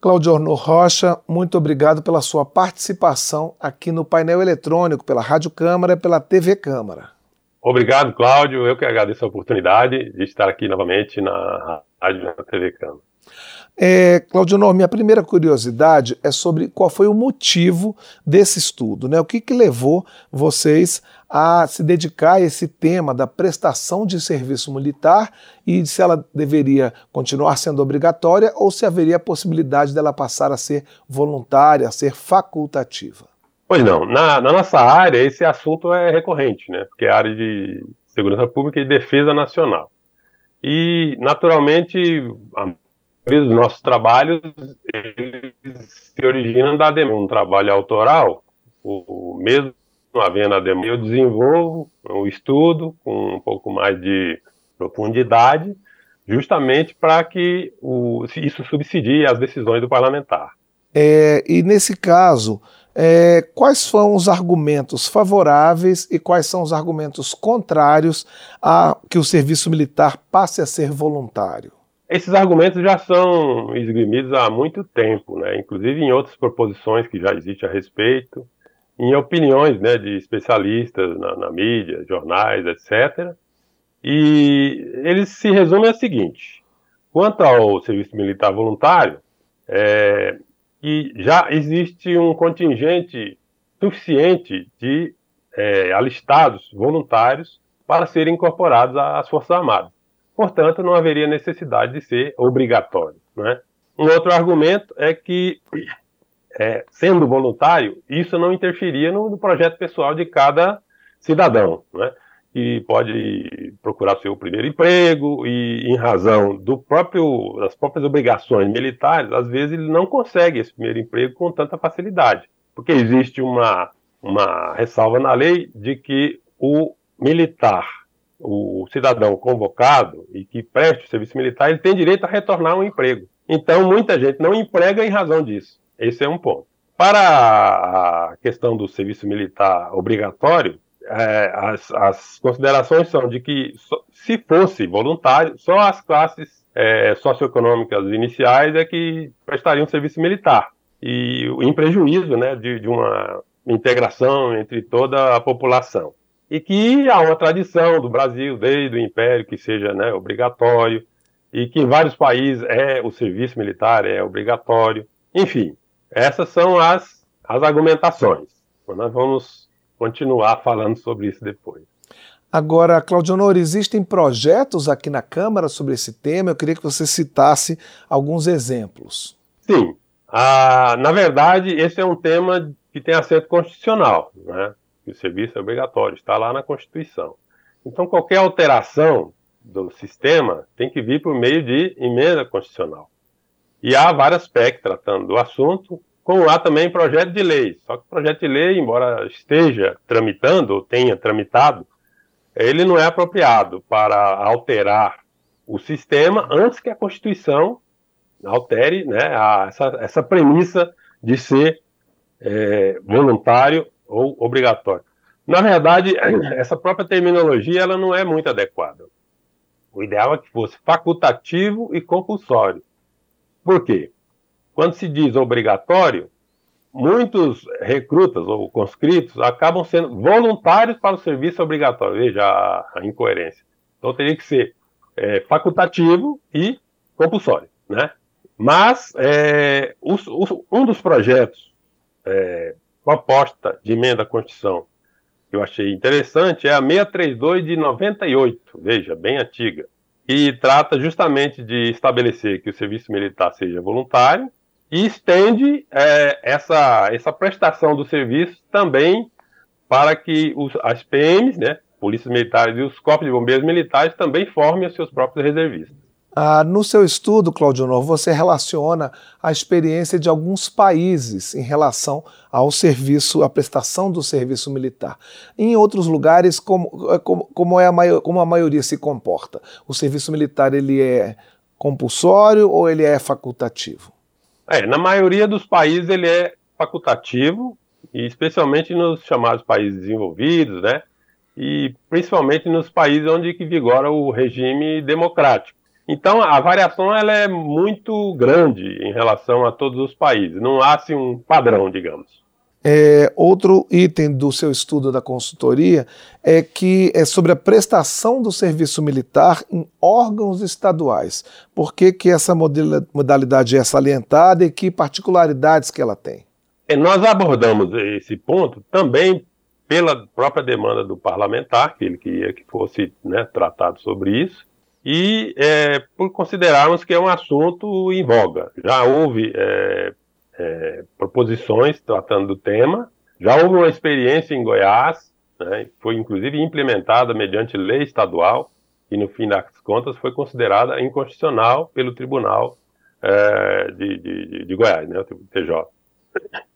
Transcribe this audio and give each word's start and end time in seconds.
Claudio 0.00 0.32
Orno 0.32 0.54
Rocha, 0.54 1.18
muito 1.26 1.58
obrigado 1.58 2.02
pela 2.02 2.20
sua 2.20 2.46
participação 2.46 3.56
aqui 3.58 3.90
no 3.90 4.04
painel 4.04 4.40
eletrônico, 4.40 5.04
pela 5.04 5.20
Rádio 5.20 5.50
Câmara 5.50 5.94
e 5.94 5.96
pela 5.96 6.20
TV 6.20 6.54
Câmara. 6.54 7.10
Obrigado, 7.60 8.14
Cláudio. 8.14 8.64
Eu 8.64 8.76
que 8.76 8.84
agradeço 8.84 9.24
a 9.24 9.28
oportunidade 9.28 10.12
de 10.12 10.22
estar 10.22 10.48
aqui 10.48 10.68
novamente 10.68 11.20
na 11.20 11.82
Rádio 12.00 12.22
e 12.22 12.24
na 12.24 12.32
TV 12.32 12.70
Câmara. 12.72 13.00
É, 13.80 14.18
Claudio 14.18 14.58
Nor, 14.58 14.74
minha 14.74 14.88
primeira 14.88 15.22
curiosidade 15.22 16.18
é 16.24 16.32
sobre 16.32 16.66
qual 16.66 16.90
foi 16.90 17.06
o 17.06 17.14
motivo 17.14 17.96
desse 18.26 18.58
estudo, 18.58 19.08
né? 19.08 19.20
O 19.20 19.24
que, 19.24 19.40
que 19.40 19.54
levou 19.54 20.04
vocês 20.32 21.00
a 21.30 21.64
se 21.68 21.84
dedicar 21.84 22.34
a 22.34 22.40
esse 22.40 22.66
tema 22.66 23.14
da 23.14 23.24
prestação 23.24 24.04
de 24.04 24.20
serviço 24.20 24.74
militar 24.74 25.30
e 25.64 25.86
se 25.86 26.02
ela 26.02 26.24
deveria 26.34 26.92
continuar 27.12 27.54
sendo 27.54 27.80
obrigatória 27.80 28.50
ou 28.56 28.72
se 28.72 28.84
haveria 28.84 29.14
a 29.14 29.20
possibilidade 29.20 29.94
dela 29.94 30.12
passar 30.12 30.50
a 30.50 30.56
ser 30.56 30.84
voluntária, 31.08 31.86
a 31.86 31.92
ser 31.92 32.12
facultativa. 32.12 33.26
Pois 33.68 33.84
não, 33.84 34.04
na, 34.04 34.40
na 34.40 34.50
nossa 34.50 34.80
área 34.80 35.18
esse 35.18 35.44
assunto 35.44 35.92
é 35.94 36.10
recorrente, 36.10 36.68
né? 36.72 36.84
Porque 36.86 37.04
é 37.04 37.10
a 37.10 37.16
área 37.16 37.32
de 37.32 37.86
segurança 38.08 38.48
pública 38.48 38.80
e 38.80 38.88
defesa 38.88 39.32
nacional. 39.32 39.88
E, 40.64 41.16
naturalmente, 41.20 42.24
a 42.56 42.72
dos 43.28 43.54
nossos 43.54 43.80
trabalhos 43.80 44.40
eles 44.92 45.54
se 45.88 46.26
originam 46.26 46.76
da 46.76 46.90
demo, 46.90 47.22
um 47.22 47.26
trabalho 47.26 47.72
autoral, 47.72 48.42
o, 48.82 49.34
o 49.34 49.38
mesmo 49.38 49.74
havendo 50.14 50.54
a 50.54 50.60
demo, 50.60 50.84
eu 50.84 50.96
desenvolvo 50.96 51.90
o 52.08 52.26
estudo 52.26 52.96
com 53.04 53.36
um 53.36 53.40
pouco 53.40 53.70
mais 53.70 54.00
de 54.00 54.40
profundidade, 54.76 55.76
justamente 56.26 56.94
para 56.94 57.22
que 57.24 57.72
o, 57.80 58.24
isso 58.36 58.64
subsidie 58.64 59.26
as 59.26 59.38
decisões 59.38 59.80
do 59.80 59.88
parlamentar. 59.88 60.52
É, 60.94 61.44
e 61.46 61.62
nesse 61.62 61.96
caso, 61.96 62.60
é, 62.94 63.42
quais 63.54 63.78
são 63.78 64.14
os 64.14 64.28
argumentos 64.28 65.06
favoráveis 65.06 66.08
e 66.10 66.18
quais 66.18 66.46
são 66.46 66.62
os 66.62 66.72
argumentos 66.72 67.34
contrários 67.34 68.26
a 68.60 68.96
que 69.08 69.18
o 69.18 69.24
serviço 69.24 69.70
militar 69.70 70.16
passe 70.30 70.60
a 70.60 70.66
ser 70.66 70.90
voluntário? 70.90 71.77
Esses 72.08 72.32
argumentos 72.32 72.82
já 72.82 72.96
são 72.96 73.76
esgrimidos 73.76 74.32
há 74.32 74.48
muito 74.48 74.82
tempo, 74.82 75.38
né? 75.38 75.58
inclusive 75.58 76.00
em 76.00 76.10
outras 76.10 76.34
proposições 76.36 77.06
que 77.06 77.20
já 77.20 77.34
existem 77.34 77.68
a 77.68 77.72
respeito, 77.72 78.46
em 78.98 79.14
opiniões 79.14 79.78
né, 79.78 79.98
de 79.98 80.16
especialistas 80.16 81.18
na, 81.18 81.36
na 81.36 81.50
mídia, 81.52 82.04
jornais, 82.08 82.66
etc. 82.66 83.34
E 84.02 84.90
eles 85.04 85.28
se 85.28 85.50
resumem 85.50 85.90
a 85.90 85.94
seguinte: 85.94 86.64
quanto 87.12 87.42
ao 87.42 87.80
serviço 87.82 88.16
militar 88.16 88.52
voluntário, 88.52 89.20
é, 89.68 90.38
e 90.82 91.12
já 91.16 91.48
existe 91.50 92.16
um 92.16 92.32
contingente 92.34 93.38
suficiente 93.78 94.66
de 94.80 95.14
é, 95.54 95.92
alistados 95.92 96.70
voluntários 96.72 97.60
para 97.86 98.06
serem 98.06 98.34
incorporados 98.34 98.96
às 98.96 99.28
Forças 99.28 99.50
Armadas. 99.50 99.97
Portanto, 100.38 100.84
não 100.84 100.94
haveria 100.94 101.26
necessidade 101.26 101.94
de 101.94 102.00
ser 102.00 102.32
obrigatório. 102.38 103.16
Né? 103.36 103.60
Um 103.98 104.04
outro 104.04 104.32
argumento 104.32 104.94
é 104.96 105.12
que, 105.12 105.60
é, 106.56 106.84
sendo 106.92 107.26
voluntário, 107.26 108.00
isso 108.08 108.38
não 108.38 108.52
interferia 108.52 109.10
no, 109.10 109.28
no, 109.28 109.36
projeto 109.36 109.76
pessoal 109.76 110.14
de 110.14 110.24
cada 110.24 110.80
cidadão, 111.18 111.82
né? 111.92 112.12
que 112.52 112.84
pode 112.86 113.74
procurar 113.82 114.16
seu 114.18 114.36
primeiro 114.36 114.68
emprego 114.68 115.44
e, 115.44 115.82
em 115.88 115.96
razão 115.96 116.56
do 116.56 116.78
próprio, 116.78 117.56
das 117.58 117.74
próprias 117.74 118.04
obrigações 118.04 118.68
militares, 118.68 119.32
às 119.32 119.48
vezes 119.48 119.72
ele 119.72 119.90
não 119.90 120.06
consegue 120.06 120.60
esse 120.60 120.72
primeiro 120.72 121.00
emprego 121.00 121.34
com 121.34 121.50
tanta 121.50 121.76
facilidade, 121.76 122.48
porque 122.76 122.92
existe 122.92 123.42
uma, 123.42 123.90
uma 124.22 124.72
ressalva 124.74 125.18
na 125.18 125.34
lei 125.34 125.68
de 125.74 125.96
que 125.96 126.38
o 126.60 126.94
militar 127.20 127.98
o 128.40 128.86
cidadão 128.92 129.36
convocado 129.36 130.26
e 130.32 130.44
que 130.44 130.62
preste 130.62 131.04
o 131.04 131.08
serviço 131.08 131.36
militar, 131.36 131.70
ele 131.70 131.78
tem 131.78 131.94
direito 131.94 132.24
a 132.24 132.28
retornar 132.28 132.74
ao 132.74 132.84
emprego. 132.84 133.26
Então, 133.48 133.86
muita 133.86 134.18
gente 134.20 134.40
não 134.40 134.54
emprega 134.54 135.04
em 135.04 135.10
razão 135.10 135.42
disso. 135.42 135.80
Esse 135.98 136.24
é 136.24 136.28
um 136.28 136.38
ponto. 136.38 136.66
Para 136.96 138.30
a 138.32 138.36
questão 138.42 138.76
do 138.76 138.86
serviço 138.88 139.26
militar 139.26 139.92
obrigatório, 139.94 140.78
é, 141.06 141.52
as, 141.54 141.90
as, 141.92 142.38
considerações 142.38 143.08
são 143.08 143.28
de 143.28 143.40
que, 143.40 143.72
se 144.12 144.38
fosse 144.38 144.86
voluntário, 144.86 145.58
só 145.58 145.78
as 145.78 146.00
classes 146.00 146.64
é, 146.74 147.14
socioeconômicas 147.16 148.04
iniciais 148.12 148.74
é 148.74 148.84
que 148.84 149.32
prestariam 149.46 149.86
serviço 149.86 150.20
militar. 150.20 150.68
E 151.00 151.46
em 151.62 151.72
prejuízo 151.72 152.36
né, 152.36 152.54
de, 152.56 152.80
de 152.80 152.88
uma 152.88 153.42
integração 153.66 154.56
entre 154.56 154.82
toda 154.82 155.36
a 155.36 155.40
população 155.40 156.12
e 156.50 156.60
que 156.60 157.08
há 157.10 157.20
uma 157.20 157.36
tradição 157.36 158.00
do 158.00 158.08
Brasil, 158.08 158.56
desde 158.56 158.96
o 158.96 159.00
Império, 159.00 159.44
que 159.44 159.58
seja 159.58 159.92
né, 159.92 160.12
obrigatório, 160.12 161.06
e 161.52 161.66
que 161.66 161.80
em 161.80 161.86
vários 161.86 162.14
países 162.14 162.62
é 162.64 163.00
o 163.02 163.10
serviço 163.10 163.58
militar 163.58 164.04
é 164.04 164.22
obrigatório. 164.22 165.06
Enfim, 165.34 165.76
essas 166.10 166.48
são 166.48 166.78
as, 166.78 167.24
as 167.44 167.62
argumentações. 167.62 168.48
Nós 168.86 169.12
vamos 169.12 169.68
continuar 169.98 170.62
falando 170.62 170.96
sobre 170.96 171.28
isso 171.28 171.44
depois. 171.44 171.82
Agora, 172.50 173.00
Claudio 173.02 173.34
Honor, 173.34 173.58
existem 173.58 174.02
projetos 174.02 174.88
aqui 174.88 175.10
na 175.10 175.20
Câmara 175.20 175.68
sobre 175.68 175.92
esse 175.92 176.14
tema. 176.14 176.50
Eu 176.50 176.56
queria 176.56 176.74
que 176.74 176.82
você 176.82 177.06
citasse 177.06 177.78
alguns 178.08 178.46
exemplos. 178.46 179.36
Sim. 179.60 179.94
Ah, 180.26 180.96
na 180.98 181.12
verdade, 181.12 181.74
esse 181.74 182.00
é 182.00 182.04
um 182.04 182.16
tema 182.16 182.72
que 182.90 183.00
tem 183.00 183.14
assento 183.14 183.46
constitucional. 183.48 184.32
Né? 184.34 184.74
Que 185.08 185.12
o 185.12 185.14
serviço 185.14 185.56
é 185.56 185.60
obrigatório, 185.60 186.14
está 186.14 186.36
lá 186.36 186.52
na 186.52 186.62
Constituição. 186.62 187.34
Então, 187.84 188.06
qualquer 188.06 188.36
alteração 188.36 189.32
do 189.60 189.90
sistema 189.90 190.66
tem 190.76 190.90
que 190.90 191.00
vir 191.00 191.22
por 191.22 191.34
meio 191.34 191.64
de 191.64 191.96
emenda 191.98 192.44
constitucional. 192.44 193.10
E 193.82 193.96
há 193.96 194.12
várias 194.12 194.46
PEC 194.46 194.82
tratando 194.82 195.26
do 195.26 195.38
assunto, 195.38 196.00
como 196.22 196.48
há 196.48 196.58
também 196.58 196.90
projeto 196.90 197.32
de 197.32 197.42
lei. 197.42 197.78
Só 197.86 197.96
que 197.96 198.02
o 198.02 198.10
projeto 198.10 198.40
de 198.40 198.48
lei, 198.48 198.78
embora 198.78 199.26
esteja 199.26 199.96
tramitando, 200.06 200.74
ou 200.74 200.82
tenha 200.82 201.16
tramitado, 201.16 201.86
ele 202.54 202.84
não 202.84 202.98
é 202.98 203.06
apropriado 203.06 203.80
para 203.88 204.16
alterar 204.16 205.20
o 205.66 205.78
sistema 205.78 206.48
antes 206.50 206.80
que 206.80 206.90
a 206.90 206.96
Constituição 206.96 207.80
altere 208.44 209.04
né, 209.04 209.34
a, 209.34 209.66
essa, 209.68 209.98
essa 210.00 210.22
premissa 210.22 210.92
de 211.22 211.36
ser 211.36 211.80
é, 212.40 213.00
voluntário 213.04 213.86
ou 214.08 214.36
obrigatório. 214.38 215.04
Na 215.46 215.60
verdade, 215.60 216.14
essa 216.56 216.76
própria 216.76 217.06
terminologia 217.06 217.82
ela 217.82 217.96
não 217.96 218.14
é 218.14 218.24
muito 218.24 218.48
adequada. 218.48 219.04
O 219.92 220.02
ideal 220.02 220.34
é 220.34 220.38
que 220.38 220.50
fosse 220.50 220.76
facultativo 220.84 221.90
e 221.94 222.00
compulsório. 222.00 222.82
Por 223.64 223.84
quê? 223.84 224.10
Quando 224.74 224.94
se 224.94 225.08
diz 225.08 225.36
obrigatório, 225.36 226.30
muitos 226.92 227.64
recrutas 227.80 228.46
ou 228.46 228.70
conscritos 228.70 229.38
acabam 229.40 229.84
sendo 229.84 230.20
voluntários 230.20 230.98
para 230.98 231.16
o 231.16 231.18
serviço 231.18 231.62
obrigatório. 231.62 232.18
Veja 232.18 232.42
a, 232.44 232.92
a 232.96 233.06
incoerência. 233.06 233.64
Então 233.98 234.14
teria 234.14 234.36
que 234.36 234.44
ser 234.44 234.74
é, 235.16 235.40
facultativo 235.40 236.40
e 236.54 236.78
compulsório, 237.16 237.68
né? 237.88 238.10
Mas 238.56 239.12
é, 239.16 239.94
os, 240.00 240.26
os, 240.26 240.50
um 240.70 240.84
dos 240.84 241.00
projetos 241.00 241.72
é, 242.24 242.74
proposta 243.08 243.80
de 243.82 243.92
emenda 243.92 244.22
à 244.22 244.26
Constituição 244.26 244.84
que 245.48 245.56
eu 245.56 245.62
achei 245.62 245.90
interessante 245.94 246.68
é 246.68 246.74
a 246.74 246.78
632 246.78 247.64
de 247.64 247.74
98, 247.74 248.78
veja, 248.82 249.16
bem 249.16 249.38
antiga, 249.38 249.86
que 250.26 250.52
trata 250.52 251.00
justamente 251.00 251.62
de 251.62 251.90
estabelecer 251.90 252.60
que 252.60 252.68
o 252.68 252.74
serviço 252.74 253.10
militar 253.10 253.54
seja 253.54 253.80
voluntário 253.80 254.50
e 254.92 255.06
estende 255.06 255.86
é, 255.90 256.38
essa, 256.42 257.08
essa 257.10 257.32
prestação 257.32 257.96
do 257.96 258.04
serviço 258.04 258.62
também 258.70 259.30
para 259.88 260.14
que 260.14 260.52
os, 260.54 260.76
as 260.82 261.02
PMs, 261.02 261.58
né, 261.58 261.78
polícias 261.98 262.30
militares 262.30 262.76
e 262.76 262.82
os 262.82 262.98
corpos 262.98 263.24
de 263.24 263.32
bombeiros 263.32 263.64
militares 263.64 264.14
também 264.16 264.44
formem 264.44 264.86
os 264.86 264.94
seus 264.94 265.10
próprios 265.10 265.46
reservistas. 265.46 265.96
Ah, 266.40 266.62
no 266.62 266.84
seu 266.84 267.04
estudo, 267.04 267.50
Claudio 267.50 267.84
Nor, 267.84 268.04
você 268.04 268.30
relaciona 268.30 269.10
a 269.42 269.50
experiência 269.50 270.20
de 270.20 270.28
alguns 270.28 270.68
países 270.68 271.52
em 271.52 271.62
relação 271.62 272.22
ao 272.52 272.70
serviço, 272.70 273.42
à 273.42 273.50
prestação 273.50 274.08
do 274.08 274.22
serviço 274.22 274.70
militar. 274.70 275.18
Em 275.58 275.74
outros 275.74 276.06
lugares, 276.06 276.60
como, 276.60 277.18
como, 277.24 277.46
como, 277.52 277.80
é 277.80 277.86
a 277.86 277.90
maior, 277.90 278.20
como 278.20 278.38
a 278.38 278.46
maioria 278.46 278.84
se 278.84 278.96
comporta? 278.96 279.60
O 279.84 279.92
serviço 279.92 280.30
militar 280.30 280.72
ele 280.74 281.02
é 281.02 281.34
compulsório 281.76 282.70
ou 282.70 282.88
ele 282.88 283.02
é 283.02 283.18
facultativo? 283.18 284.12
É, 284.70 284.86
na 284.86 284.96
maioria 284.96 285.48
dos 285.48 285.66
países 285.66 286.08
ele 286.08 286.28
é 286.28 286.54
facultativo, 286.78 287.76
e 288.14 288.24
especialmente 288.24 288.94
nos 288.94 289.24
chamados 289.24 289.64
países 289.64 290.02
desenvolvidos, 290.02 290.82
né? 290.82 291.02
E 291.56 291.96
principalmente 292.08 292.68
nos 292.68 292.88
países 292.88 293.28
onde 293.28 293.52
vigora 293.54 294.08
o 294.08 294.30
regime 294.30 295.02
democrático. 295.02 295.77
Então, 296.08 296.42
a 296.42 296.58
variação 296.58 297.14
ela 297.14 297.32
é 297.34 297.46
muito 297.46 298.34
grande 298.34 298.82
em 298.82 299.12
relação 299.12 299.66
a 299.66 299.70
todos 299.70 300.00
os 300.00 300.14
países. 300.14 300.58
Não 300.58 300.80
há 300.80 300.94
assim, 300.94 301.14
um 301.14 301.38
padrão, 301.38 301.90
digamos. 301.90 302.42
É, 302.82 303.30
outro 303.36 303.86
item 303.90 304.32
do 304.34 304.50
seu 304.50 304.70
estudo 304.70 305.12
da 305.12 305.20
consultoria 305.20 306.06
é 306.42 306.62
que 306.62 307.12
é 307.14 307.26
sobre 307.26 307.52
a 307.52 307.56
prestação 307.56 308.40
do 308.40 308.50
serviço 308.50 309.02
militar 309.02 309.62
em 309.70 309.86
órgãos 310.00 310.62
estaduais. 310.62 311.44
Por 311.74 311.92
que, 311.92 312.12
que 312.12 312.30
essa 312.30 312.54
modalidade 312.54 313.76
é 313.76 313.84
salientada 313.84 314.64
e 314.64 314.70
que 314.70 314.90
particularidades 314.90 315.90
que 315.90 316.00
ela 316.00 316.16
tem? 316.16 316.46
É, 316.86 316.96
nós 316.96 317.22
abordamos 317.22 317.92
esse 318.16 318.34
ponto 318.34 318.82
também 318.90 319.44
pela 319.86 320.26
própria 320.28 320.62
demanda 320.62 321.04
do 321.04 321.16
parlamentar, 321.16 321.96
que 321.98 322.04
ele 322.04 322.16
queria 322.16 322.52
que 322.52 322.64
fosse 322.66 323.12
né, 323.22 323.44
tratado 323.44 324.00
sobre 324.00 324.42
isso, 324.44 324.66
e 325.10 325.54
é, 325.56 326.00
por 326.18 326.30
considerarmos 326.30 327.02
que 327.02 327.14
é 327.14 327.18
um 327.18 327.28
assunto 327.28 328.12
em 328.12 328.22
voga. 328.22 328.70
Já 328.84 329.04
houve 329.04 329.50
é, 329.56 330.12
é, 330.58 331.04
proposições 331.16 331.98
tratando 331.98 332.48
do 332.48 332.56
tema, 332.56 333.10
já 333.40 333.56
houve 333.56 333.74
uma 333.74 333.88
experiência 333.88 334.54
em 334.54 334.62
Goiás, 334.62 335.32
né, 335.58 335.86
foi 336.00 336.16
inclusive 336.16 336.60
implementada 336.60 337.32
mediante 337.32 337.74
lei 337.74 338.02
estadual, 338.02 338.70
e 339.10 339.16
no 339.16 339.28
fim 339.28 339.48
das 339.48 339.64
contas 339.80 340.14
foi 340.18 340.30
considerada 340.30 341.00
inconstitucional 341.00 341.86
pelo 341.94 342.14
Tribunal 342.14 342.76
é, 343.22 343.90
de, 343.92 344.18
de, 344.18 344.64
de, 344.66 344.76
Goiás, 344.76 345.08
né, 345.08 345.20
o 345.20 345.24
TJ. 345.24 345.86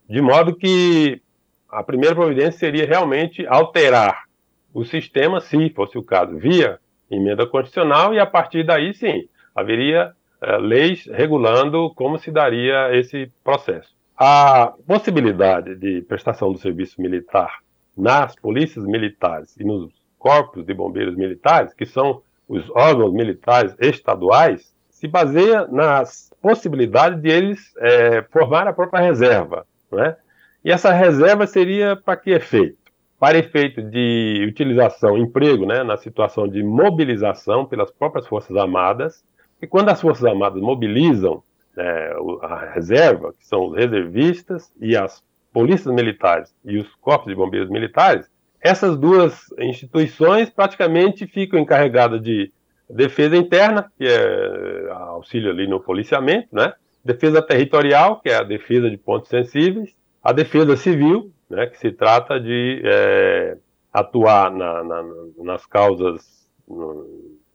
De 0.09 0.23
modo 0.23 0.57
que 0.57 1.21
a 1.69 1.83
primeira 1.83 2.15
providência 2.15 2.53
seria 2.53 2.87
realmente 2.87 3.47
alterar 3.47 4.25
o 4.73 4.87
sistema, 4.87 5.39
se 5.39 5.69
fosse 5.69 5.99
o 5.99 6.03
caso, 6.03 6.39
via 6.39 6.81
emenda 7.15 7.47
constitucional 7.47 8.15
e 8.15 8.19
a 8.19 8.27
partir 8.27 8.65
daí 8.65 8.95
sim 8.95 9.29
haveria 9.55 10.13
uh, 10.43 10.57
leis 10.59 11.07
regulando 11.07 11.93
como 11.95 12.19
se 12.19 12.31
daria 12.31 12.95
esse 12.97 13.31
processo. 13.45 13.95
A 14.17 14.73
possibilidade 14.87 15.75
de 15.77 16.03
prestação 16.03 16.53
do 16.53 16.59
serviço 16.59 17.01
militar 17.01 17.59
nas 17.97 18.35
polícias 18.37 18.85
militares 18.85 19.57
e 19.57 19.65
nos 19.65 19.93
corpos 20.19 20.65
de 20.65 20.73
bombeiros 20.73 21.17
militares, 21.17 21.75
que 21.75 21.85
são 21.85 22.23
os 22.49 22.69
órgãos 22.71 23.13
militares 23.13 23.75
estaduais, 23.81 24.73
se 24.89 25.09
baseia 25.09 25.67
nas 25.67 26.33
possibilidades 26.41 27.21
de 27.21 27.29
eles 27.29 27.75
é, 27.79 28.23
formar 28.31 28.69
a 28.69 28.73
própria 28.73 29.01
reserva. 29.03 29.67
Né? 29.91 30.17
E 30.65 30.71
essa 30.71 30.93
reserva 30.93 31.47
seria 31.47 31.97
para 31.97 32.17
que 32.17 32.31
efeito? 32.31 32.82
Para 33.23 33.39
efeito 33.39 33.81
de 33.81 34.45
utilização, 34.49 35.17
emprego, 35.17 35.65
né, 35.65 35.85
na 35.85 35.97
situação 35.97 36.49
de 36.49 36.61
mobilização 36.61 37.65
pelas 37.65 37.89
próprias 37.89 38.27
Forças 38.27 38.57
Armadas, 38.57 39.23
e 39.63 39.67
quando 39.69 39.91
as 39.91 40.01
Forças 40.01 40.25
Armadas 40.25 40.61
mobilizam 40.61 41.41
é, 41.77 42.17
a 42.43 42.73
reserva, 42.75 43.33
que 43.39 43.47
são 43.47 43.69
os 43.69 43.77
reservistas 43.77 44.73
e 44.81 44.97
as 44.97 45.23
polícias 45.53 45.95
militares 45.95 46.53
e 46.65 46.79
os 46.79 46.93
corpos 46.97 47.29
de 47.29 47.37
bombeiros 47.37 47.71
militares, 47.71 48.29
essas 48.61 48.99
duas 48.99 49.45
instituições 49.57 50.51
praticamente 50.51 51.25
ficam 51.25 51.61
encarregadas 51.61 52.21
de 52.21 52.53
defesa 52.91 53.37
interna, 53.37 53.89
que 53.97 54.05
é 54.05 54.91
auxílio 54.91 55.49
ali 55.49 55.69
no 55.69 55.79
policiamento, 55.79 56.49
né? 56.51 56.73
defesa 57.05 57.41
territorial, 57.41 58.21
que 58.21 58.31
é 58.31 58.35
a 58.35 58.43
defesa 58.43 58.91
de 58.91 58.97
pontos 58.97 59.29
sensíveis, 59.29 59.95
a 60.25 60.33
defesa 60.33 60.77
civil, 60.77 61.33
né, 61.53 61.67
que 61.67 61.79
se 61.79 61.93
trata 61.93 62.41
de 62.41 62.83
é, 62.85 63.59
atuar 63.93 64.51
na, 64.51 64.83
na, 64.83 65.05
nas 65.39 65.67
causas, 65.67 66.49
no, 66.67 67.07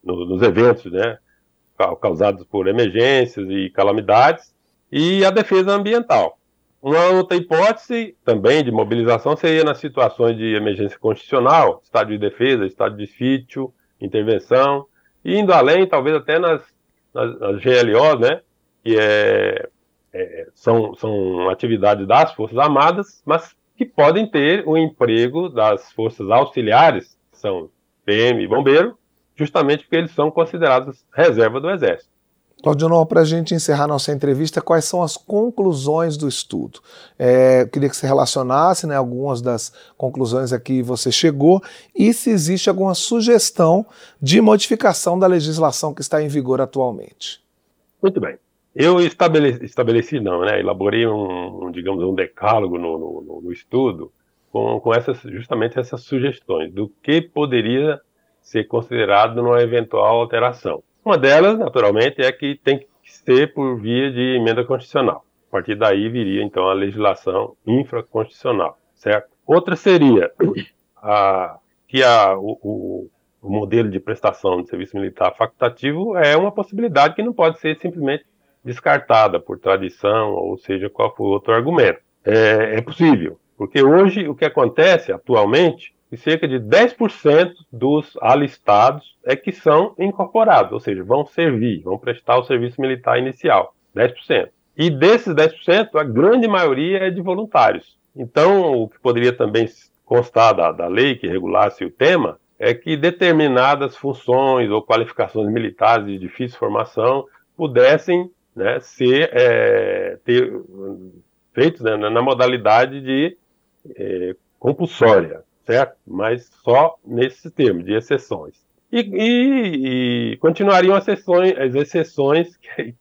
nos 0.04 0.42
eventos 0.44 0.92
né, 0.92 1.18
causados 2.00 2.46
por 2.46 2.68
emergências 2.68 3.50
e 3.50 3.70
calamidades, 3.72 4.56
e 4.92 5.26
a 5.26 5.32
defesa 5.32 5.72
ambiental. 5.72 6.38
Uma 6.82 7.06
outra 7.08 7.36
hipótese 7.36 8.16
também 8.24 8.64
de 8.64 8.72
mobilização 8.72 9.36
seria 9.36 9.64
nas 9.64 9.80
situações 9.80 10.38
de 10.38 10.56
emergência 10.56 10.98
constitucional, 11.00 11.82
estado 11.84 12.10
de 12.10 12.20
defesa, 12.20 12.66
estado 12.66 12.96
de 12.96 13.08
sítio, 13.08 13.74
intervenção, 14.00 14.86
e 15.26 15.38
indo 15.38 15.52
além, 15.52 15.88
talvez 15.88 16.16
até 16.16 16.38
nas, 16.38 16.62
nas, 17.12 17.40
nas 17.40 17.62
GLOs, 17.62 18.20
né, 18.20 18.42
que 18.84 18.96
é, 18.96 19.68
é, 20.14 20.48
são, 20.54 20.94
são 20.94 21.50
atividades 21.50 22.08
das 22.08 22.32
Forças 22.34 22.58
Armadas, 22.60 23.24
mas 23.26 23.57
que 23.78 23.86
podem 23.86 24.26
ter 24.26 24.68
o 24.68 24.78
emprego 24.78 25.50
das 25.50 25.92
forças 25.92 26.30
auxiliares, 26.30 27.18
que 27.32 27.38
são 27.38 27.70
PM 28.04 28.44
e 28.44 28.48
bombeiro, 28.48 28.98
justamente 29.36 29.84
porque 29.84 29.98
eles 29.98 30.12
são 30.12 30.32
considerados 30.32 31.06
reserva 31.14 31.60
do 31.60 31.70
Exército. 31.70 32.10
Claudio, 32.64 33.06
para 33.06 33.22
a 33.22 33.26
gente 33.26 33.54
encerrar 33.54 33.86
nossa 33.86 34.12
entrevista, 34.12 34.60
quais 34.60 34.84
são 34.84 35.04
as 35.04 35.16
conclusões 35.16 36.18
do 36.18 36.28
estudo? 36.28 36.80
É, 37.18 37.62
eu 37.62 37.68
queria 37.68 37.88
que 37.88 37.96
você 37.96 38.08
relacionasse 38.08 38.88
né, 38.88 38.96
algumas 38.96 39.42
das 39.44 39.72
conclusões 39.96 40.52
a 40.52 40.60
que 40.60 40.82
você 40.82 41.12
chegou 41.12 41.62
e 41.96 42.12
se 42.14 42.32
existe 42.32 42.68
alguma 42.68 42.96
sugestão 42.96 43.86
de 44.20 44.42
modificação 44.42 45.20
da 45.20 45.28
legislação 45.28 45.94
que 45.94 46.02
está 46.02 46.22
em 46.22 46.28
vigor 46.28 46.60
atualmente. 46.60 47.40
Muito 48.02 48.20
bem. 48.20 48.40
Eu 48.80 49.00
estabeleci, 49.02 49.66
estabeleci 49.66 50.20
não, 50.20 50.42
né? 50.42 50.60
Elaborei 50.60 51.08
um, 51.08 51.66
um 51.66 51.72
digamos, 51.72 52.04
um 52.04 52.14
decálogo 52.14 52.78
no, 52.78 53.00
no, 53.00 53.42
no, 53.42 53.52
estudo 53.52 54.14
com, 54.52 54.80
com 54.80 54.94
essas, 54.94 55.20
justamente 55.24 55.80
essas 55.80 56.04
sugestões 56.04 56.72
do 56.72 56.88
que 57.02 57.20
poderia 57.20 58.00
ser 58.40 58.66
considerado 58.66 59.42
numa 59.42 59.60
eventual 59.64 60.20
alteração. 60.22 60.84
Uma 61.04 61.18
delas, 61.18 61.58
naturalmente, 61.58 62.22
é 62.22 62.32
que 62.32 62.54
tem 62.64 62.78
que 62.78 62.88
ser 63.04 63.52
por 63.52 63.82
via 63.82 64.12
de 64.12 64.36
emenda 64.36 64.64
constitucional. 64.64 65.26
A 65.50 65.52
partir 65.54 65.74
daí 65.74 66.08
viria, 66.08 66.44
então, 66.44 66.70
a 66.70 66.74
legislação 66.74 67.58
infraconstitucional, 67.66 68.78
certo? 68.94 69.30
Outra 69.48 69.76
seria 69.76 70.32
a, 70.98 71.58
que 71.88 72.04
a, 72.04 72.38
o, 72.38 72.60
o, 72.62 73.10
o 73.42 73.50
modelo 73.50 73.90
de 73.90 74.00
prestação 74.00 74.62
de 74.62 74.70
serviço 74.70 74.96
militar 74.98 75.36
facultativo 75.36 76.16
é 76.16 76.38
uma 76.38 76.52
possibilidade 76.52 77.16
que 77.16 77.24
não 77.24 77.34
pode 77.34 77.60
ser 77.60 77.76
simplesmente 77.80 78.24
descartada 78.68 79.40
por 79.40 79.58
tradição, 79.58 80.34
ou 80.34 80.58
seja, 80.58 80.90
qual 80.90 81.16
for 81.16 81.28
outro 81.28 81.54
argumento. 81.54 82.00
É, 82.24 82.76
é 82.76 82.82
possível, 82.82 83.40
porque 83.58 83.82
hoje 83.82 84.28
o 84.28 84.36
que 84.36 84.44
acontece 84.44 85.14
atualmente 85.14 85.96
é 86.12 86.18
cerca 86.18 86.48
de 86.48 86.60
10% 86.60 87.54
dos 87.72 88.18
alistados 88.22 89.16
é 89.26 89.36
que 89.36 89.52
são 89.52 89.96
incorporados, 89.98 90.74
ou 90.74 90.80
seja, 90.80 91.04
vão 91.04 91.26
servir, 91.26 91.82
vão 91.82 91.98
prestar 91.98 92.38
o 92.38 92.44
serviço 92.44 92.80
militar 92.82 93.18
inicial, 93.18 93.74
10%. 93.96 94.50
E 94.78 94.90
desses 94.90 95.34
10%, 95.34 95.96
a 95.96 96.04
grande 96.04 96.48
maioria 96.48 97.00
é 97.00 97.10
de 97.10 97.22
voluntários. 97.22 97.98
Então, 98.16 98.74
o 98.74 98.88
que 98.88 99.00
poderia 99.00 99.34
também 99.34 99.68
constar 100.06 100.54
da, 100.54 100.72
da 100.72 100.88
lei 100.88 101.16
que 101.16 101.28
regulasse 101.28 101.84
o 101.84 101.90
tema 101.90 102.40
é 102.60 102.74
que 102.74 102.98
determinadas 102.98 103.96
funções 103.96 104.70
ou 104.70 104.84
qualificações 104.84 105.52
militares 105.52 106.06
de 106.06 106.18
difícil 106.18 106.58
formação 106.58 107.26
pudessem 107.56 108.30
né, 108.58 108.80
ser 108.80 109.30
é, 109.34 110.18
ter, 110.26 110.52
feitos 111.54 111.82
né, 111.82 111.96
na 111.96 112.22
modalidade 112.22 113.00
de 113.00 113.38
é, 113.96 114.36
compulsória, 114.60 115.44
certo? 115.66 115.96
Mas 116.06 116.50
só 116.64 116.98
nesse 117.06 117.52
termo, 117.52 117.84
de 117.84 117.94
exceções. 117.94 118.56
E, 118.92 119.00
e, 119.00 120.32
e 120.34 120.38
continuariam 120.38 120.96
as 120.96 121.08
exceções, 121.08 121.58
as 121.58 121.76
exceções 121.76 122.58
que, 122.58 122.96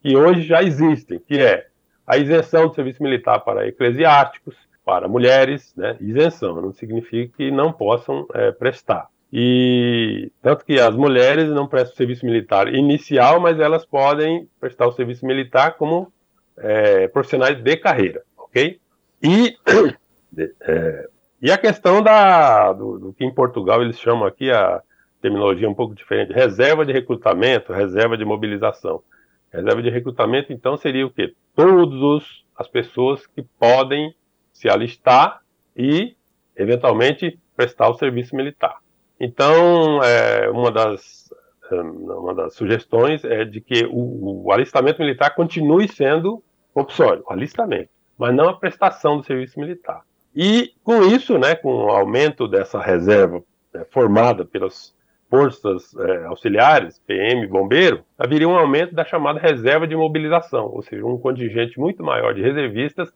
que 0.00 0.16
hoje 0.16 0.42
já 0.42 0.62
existem, 0.62 1.18
que 1.18 1.38
é 1.38 1.66
a 2.06 2.16
isenção 2.16 2.68
do 2.68 2.74
serviço 2.74 3.02
militar 3.02 3.40
para 3.40 3.68
eclesiásticos, 3.68 4.56
para 4.84 5.06
mulheres, 5.06 5.74
né? 5.76 5.96
Isenção 6.00 6.60
não 6.60 6.72
significa 6.72 7.36
que 7.36 7.50
não 7.50 7.72
possam 7.72 8.26
é, 8.34 8.50
prestar. 8.50 9.08
E 9.32 10.30
tanto 10.42 10.64
que 10.64 10.78
as 10.78 10.94
mulheres 10.94 11.48
não 11.48 11.66
prestam 11.66 11.96
serviço 11.96 12.26
militar 12.26 12.68
inicial, 12.72 13.40
mas 13.40 13.58
elas 13.58 13.86
podem 13.86 14.46
prestar 14.60 14.86
o 14.86 14.92
serviço 14.92 15.24
militar 15.24 15.78
como 15.78 16.12
é, 16.58 17.08
profissionais 17.08 17.58
de 17.62 17.76
carreira, 17.78 18.22
ok? 18.36 18.78
E, 19.22 19.56
é, 20.60 21.08
e 21.40 21.50
a 21.50 21.56
questão 21.56 22.02
da, 22.02 22.74
do, 22.74 22.98
do, 22.98 23.12
que 23.14 23.24
em 23.24 23.32
Portugal 23.32 23.80
eles 23.80 23.98
chamam 23.98 24.26
aqui 24.26 24.50
a 24.50 24.82
terminologia 25.22 25.68
um 25.68 25.74
pouco 25.74 25.94
diferente, 25.94 26.32
reserva 26.32 26.84
de 26.84 26.92
recrutamento, 26.92 27.72
reserva 27.72 28.18
de 28.18 28.24
mobilização. 28.26 29.02
Reserva 29.50 29.82
de 29.82 29.90
recrutamento, 29.90 30.52
então, 30.52 30.76
seria 30.76 31.06
o 31.06 31.10
quê? 31.10 31.34
Todas 31.54 32.24
as 32.56 32.68
pessoas 32.68 33.26
que 33.26 33.42
podem 33.42 34.14
se 34.52 34.68
alistar 34.68 35.40
e, 35.76 36.16
eventualmente, 36.56 37.38
prestar 37.54 37.88
o 37.88 37.94
serviço 37.94 38.34
militar. 38.34 38.81
Então, 39.24 40.02
é, 40.02 40.50
uma, 40.50 40.72
das, 40.72 41.32
é, 41.70 41.80
uma 41.80 42.34
das 42.34 42.54
sugestões 42.54 43.24
é 43.24 43.44
de 43.44 43.60
que 43.60 43.86
o, 43.86 44.46
o 44.46 44.52
alistamento 44.52 45.00
militar 45.00 45.34
continue 45.34 45.86
sendo 45.86 46.42
opcional, 46.74 47.22
o 47.24 47.32
alistamento, 47.32 47.90
mas 48.18 48.34
não 48.34 48.48
a 48.48 48.56
prestação 48.56 49.18
do 49.18 49.24
serviço 49.24 49.60
militar. 49.60 50.02
E 50.34 50.72
com 50.82 51.02
isso, 51.04 51.38
né, 51.38 51.54
com 51.54 51.72
o 51.72 51.90
aumento 51.90 52.48
dessa 52.48 52.80
reserva 52.80 53.42
né, 53.72 53.84
formada 53.90 54.44
pelas, 54.44 54.92
forças 55.32 55.96
é, 55.96 56.26
auxiliares, 56.26 56.98
PM, 57.06 57.46
bombeiro, 57.46 58.04
haveria 58.18 58.46
um 58.46 58.54
aumento 58.54 58.94
da 58.94 59.02
chamada 59.02 59.40
reserva 59.40 59.86
de 59.86 59.96
mobilização, 59.96 60.66
ou 60.66 60.82
seja, 60.82 61.06
um 61.06 61.16
contingente 61.16 61.80
muito 61.80 62.04
maior 62.04 62.34
de 62.34 62.42
reservistas 62.42 63.10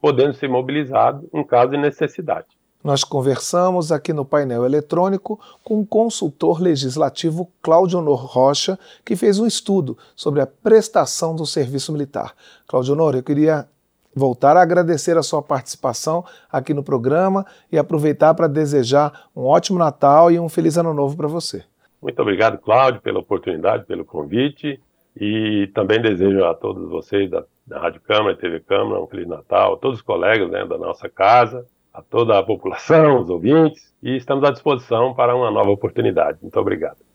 podendo 0.00 0.32
ser 0.32 0.48
mobilizado 0.48 1.28
em 1.32 1.44
caso 1.44 1.70
de 1.70 1.76
necessidade. 1.76 2.48
Nós 2.82 3.04
conversamos 3.04 3.92
aqui 3.92 4.10
no 4.10 4.24
painel 4.24 4.64
eletrônico 4.64 5.38
com 5.62 5.80
o 5.80 5.86
consultor 5.86 6.62
legislativo 6.62 7.50
Cláudio 7.60 7.98
Honor 7.98 8.24
Rocha, 8.24 8.78
que 9.04 9.14
fez 9.14 9.38
um 9.38 9.46
estudo 9.46 9.98
sobre 10.16 10.40
a 10.40 10.46
prestação 10.46 11.36
do 11.36 11.44
serviço 11.44 11.92
militar. 11.92 12.34
Cláudio 12.66 12.94
Honor, 12.94 13.16
eu 13.16 13.22
queria 13.22 13.68
voltar 14.14 14.56
a 14.56 14.62
agradecer 14.62 15.16
a 15.18 15.22
sua 15.22 15.42
participação 15.42 16.24
aqui 16.50 16.72
no 16.72 16.82
programa 16.82 17.44
e 17.70 17.78
aproveitar 17.78 18.32
para 18.32 18.46
desejar 18.46 19.28
um 19.36 19.42
ótimo 19.42 19.78
Natal 19.78 20.30
e 20.32 20.40
um 20.40 20.48
feliz 20.48 20.78
Ano 20.78 20.94
Novo 20.94 21.16
para 21.16 21.28
você. 21.28 21.62
Muito 22.00 22.20
obrigado, 22.22 22.58
Cláudio, 22.58 23.02
pela 23.02 23.18
oportunidade, 23.18 23.84
pelo 23.84 24.06
convite 24.06 24.80
e 25.14 25.70
também 25.74 26.00
desejo 26.00 26.42
a 26.44 26.54
todos 26.54 26.88
vocês 26.88 27.30
da, 27.30 27.44
da 27.66 27.78
Rádio 27.78 28.00
Câmara 28.00 28.32
e 28.32 28.38
TV 28.38 28.60
Câmara 28.60 29.02
um 29.02 29.06
Feliz 29.06 29.28
Natal, 29.28 29.74
a 29.74 29.76
todos 29.76 29.98
os 29.98 30.02
colegas 30.02 30.50
né, 30.50 30.64
da 30.64 30.78
nossa 30.78 31.10
casa, 31.10 31.66
a 31.92 32.02
toda 32.02 32.38
a 32.38 32.42
população, 32.42 33.20
os 33.20 33.30
ouvintes, 33.30 33.92
e 34.02 34.16
estamos 34.16 34.44
à 34.44 34.50
disposição 34.50 35.14
para 35.14 35.34
uma 35.36 35.50
nova 35.50 35.70
oportunidade. 35.70 36.38
Muito 36.40 36.58
obrigado. 36.58 37.09